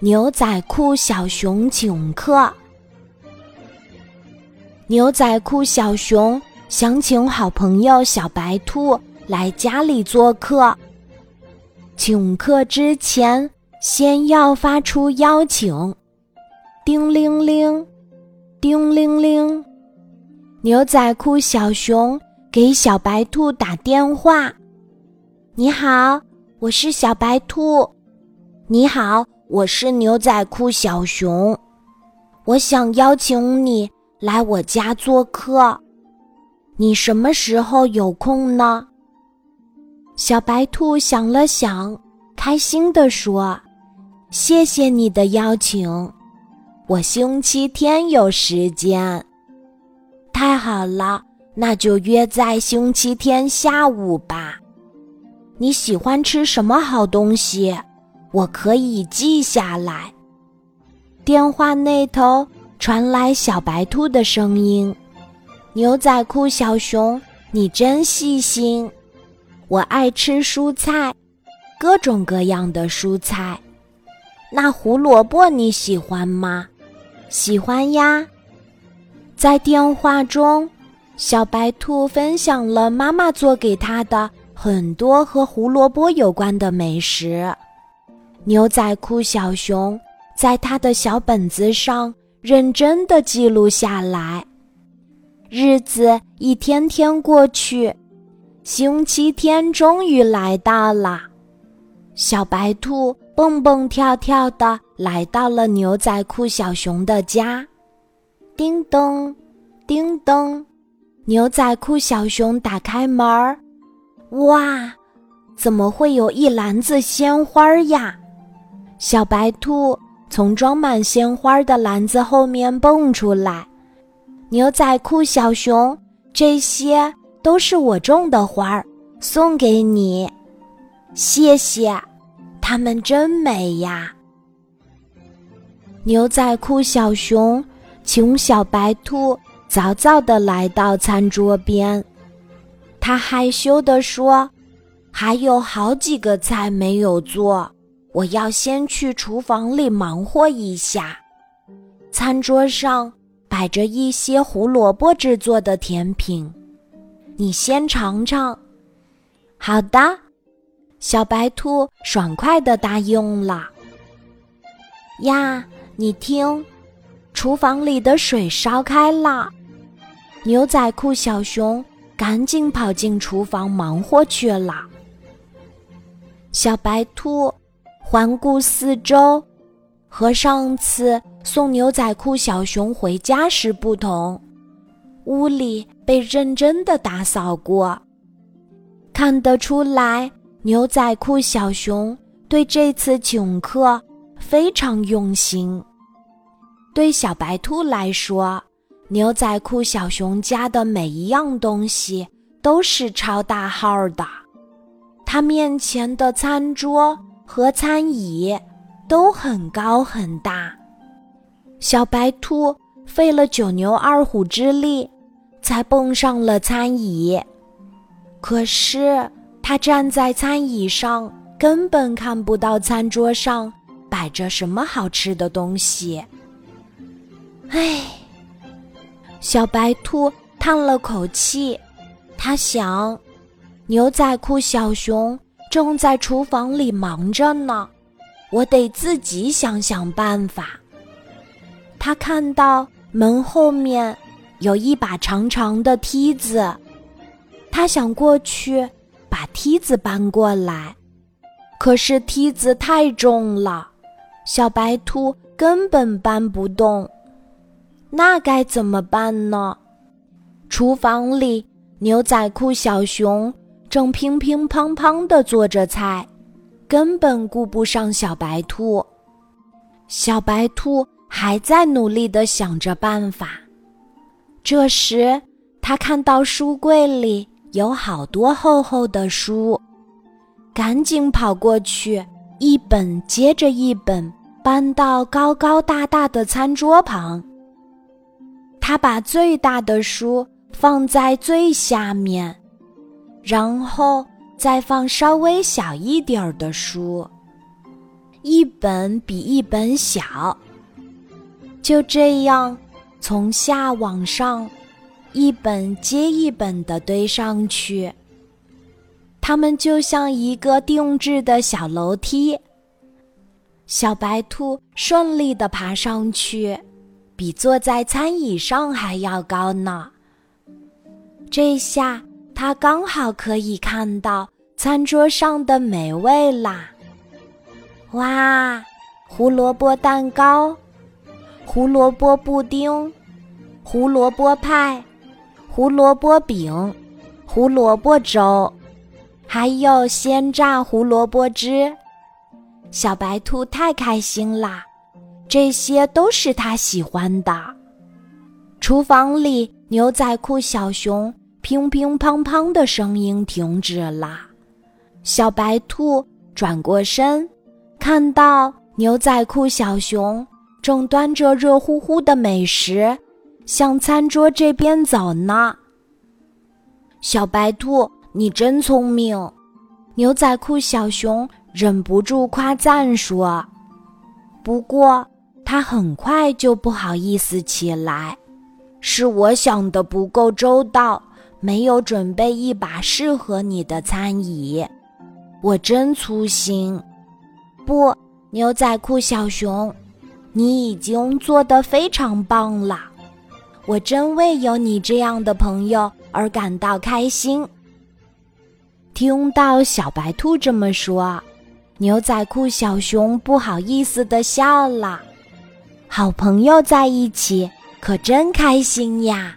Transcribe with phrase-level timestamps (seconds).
[0.00, 2.52] 牛仔裤小熊请客。
[4.86, 10.76] 牛仔裤小熊想请好朋友小白兔来家里做客。
[11.96, 13.50] 请客之前，
[13.80, 15.94] 先要发出邀请。
[16.84, 17.84] 叮铃铃，
[18.60, 19.64] 叮铃铃。
[20.60, 22.20] 牛仔裤小熊
[22.52, 24.52] 给小白兔打电话
[25.56, 26.20] ：“你好，
[26.58, 27.95] 我是小白兔。
[28.68, 31.56] 你好，我是牛仔裤小熊。
[32.44, 35.78] 我想邀请你来我家做客。
[36.76, 38.84] 你什么时候有空呢？”
[40.16, 41.96] 小白兔想了想，
[42.34, 43.56] 开心地说
[44.32, 46.12] ：“谢谢你的邀请，
[46.88, 49.24] 我星期天有时间。
[50.32, 51.22] 太好了，
[51.54, 54.58] 那就约在星期天下午吧。
[55.56, 57.72] 你喜欢吃什么好东西？
[58.36, 60.12] 我可以记下来。”
[61.24, 62.46] 电话那头
[62.78, 64.94] 传来小白兔的声音
[65.72, 67.18] ：“牛仔裤小熊，
[67.50, 68.90] 你真细心。”
[69.68, 71.14] 我爱吃蔬菜，
[71.80, 73.58] 各种各样的蔬菜。
[74.52, 76.68] 那胡萝卜你喜欢吗？
[77.30, 78.26] 喜欢呀。
[79.34, 80.68] 在电话中，
[81.16, 87.52] 小白兔分享了妈妈做给他的很多和胡萝卜有关的美食。
[88.48, 89.98] 牛仔裤小熊
[90.36, 94.44] 在他的小本子上认真的记录下来。
[95.50, 97.92] 日子一天天过去。
[98.62, 101.22] 星期天终于来到了，
[102.14, 107.66] 小白兔蹦蹦跳跳的来到了牛仔裤小熊的家。
[108.56, 109.34] 叮咚，
[109.88, 110.64] 叮咚，
[111.24, 113.58] 牛仔裤小熊打开门儿，
[114.30, 114.92] 哇，
[115.56, 118.16] 怎么会有一篮子鲜花呀？
[118.98, 123.66] 小白兔从装满鲜花的篮子后面蹦出来。
[124.48, 125.96] 牛仔裤小熊，
[126.32, 127.12] 这些。
[127.42, 128.84] 都是我种的花儿，
[129.20, 130.28] 送给你，
[131.14, 131.96] 谢谢，
[132.60, 134.12] 它们真美呀。
[136.02, 137.64] 牛仔裤小熊
[138.02, 142.04] 请小白兔早早的来到餐桌边，
[142.98, 144.50] 他害羞地说
[145.12, 147.70] ：“还有好几个菜没有做，
[148.16, 151.20] 我要先去厨房里忙活一下。”
[152.10, 153.12] 餐桌上
[153.46, 156.50] 摆着一些胡萝卜制作的甜品。
[157.36, 158.58] 你先尝尝，
[159.58, 160.18] 好的，
[160.98, 163.68] 小白兔爽快的答应了。
[165.20, 165.62] 呀，
[165.94, 166.64] 你听，
[167.34, 169.50] 厨房里的水烧开了，
[170.42, 171.84] 牛仔裤小熊
[172.16, 174.86] 赶紧跑进厨房忙活去了。
[176.50, 177.52] 小白兔
[178.08, 179.42] 环顾四周，
[180.06, 184.40] 和上次送牛仔裤小熊回家时不同。
[185.24, 188.00] 屋里被认真的打扫过，
[189.12, 190.30] 看得出来，
[190.62, 192.16] 牛仔裤小熊
[192.48, 194.00] 对这次请客
[194.38, 195.82] 非常用心。
[196.94, 198.62] 对小白兔来说，
[199.08, 202.24] 牛仔裤小熊家的每一样东西
[202.62, 204.24] 都是超大号的，
[205.24, 208.58] 他面前的餐桌和餐椅
[209.08, 210.74] 都很高很大。
[211.80, 212.76] 小白兔
[213.06, 215.08] 费了九牛二虎之力。
[215.62, 217.42] 才蹦上了餐椅，
[218.40, 219.28] 可是
[219.60, 223.72] 他站在餐椅上，根本看不到餐桌上
[224.08, 226.24] 摆着什么好吃的东西。
[227.70, 228.00] 唉，
[229.40, 231.76] 小白兔叹了口气，
[232.38, 233.18] 他想：
[233.86, 235.36] 牛仔裤小熊
[235.76, 237.86] 正在厨房里忙着呢，
[238.50, 240.68] 我得自己想想办法。
[241.98, 244.16] 他看到门后面。
[244.60, 246.74] 有一把长长的梯子，
[247.70, 248.88] 他想过去
[249.28, 250.96] 把梯子搬过来，
[251.78, 253.86] 可是梯子太重了，
[254.46, 257.06] 小白兔根本搬不动。
[258.08, 259.76] 那该怎么办呢？
[260.70, 261.66] 厨房里，
[261.98, 263.52] 牛仔裤小熊
[263.96, 266.28] 正乒乒乓乓地做着菜，
[266.86, 269.02] 根本顾不上小白兔。
[270.06, 273.52] 小白兔还在努力地想着办法。
[274.62, 275.40] 这时，
[275.80, 279.80] 他看到书柜里有好多厚厚的书，
[280.74, 282.22] 赶紧跑过去，
[282.58, 284.30] 一本接着一本
[284.62, 287.42] 搬到高高大大的餐桌旁。
[288.78, 292.54] 他把最大的书放在最下面，
[293.46, 294.26] 然后
[294.56, 297.24] 再放稍微小一点儿的书。
[298.42, 300.56] 一本比一本小。
[301.80, 302.76] 就这样，
[303.20, 304.68] 从下往上，
[305.32, 308.12] 一本接一本的堆上去。
[309.40, 312.58] 它们就像一个定制的小楼梯。
[313.86, 316.76] 小白兔顺利的爬上去，
[317.36, 320.10] 比坐在餐椅上还要高呢。
[321.48, 322.20] 这下
[322.56, 324.48] 它刚好可以看到
[324.78, 326.86] 餐桌上的美味啦！
[328.12, 328.82] 哇，
[329.28, 330.74] 胡萝卜蛋糕、
[331.66, 333.12] 胡萝卜布丁、
[333.82, 335.04] 胡萝卜派、
[335.68, 336.94] 胡萝卜饼、
[337.44, 338.72] 胡萝卜粥，
[339.46, 341.94] 还有鲜榨胡萝卜汁。
[342.90, 344.82] 小白兔太开心啦，
[345.46, 347.54] 这些都是它喜欢的。
[348.80, 351.32] 厨房里，牛仔裤小熊
[351.66, 354.38] 乒乒乓乓的声音停止了。
[355.24, 356.24] 小白兔
[356.54, 357.44] 转过身，
[357.98, 360.46] 看到牛仔裤小熊
[360.80, 363.18] 正端着热乎乎的美食，
[363.64, 365.74] 向餐桌这边走呢。
[367.20, 369.36] 小白兔，你真聪明！
[370.14, 371.48] 牛仔裤小熊。
[371.74, 373.62] 忍不住夸赞说
[374.62, 375.26] ：“不过，
[375.64, 378.38] 他很快就不好意思起来，
[379.00, 381.20] 是我想的不够周到，
[381.66, 384.86] 没有准备一把适合你的餐椅。
[385.60, 387.02] 我真粗心。
[387.84, 388.14] 不，
[388.50, 389.92] 牛仔裤小熊，
[390.52, 393.00] 你已经做得非常棒了，
[393.84, 397.66] 我真为有你这样的朋友而感到开心。”
[399.12, 401.42] 听到小白兔这么说。
[401.98, 405.20] 牛仔裤小熊不好意思的笑了，
[406.06, 409.56] 好朋友在一起可真开心呀。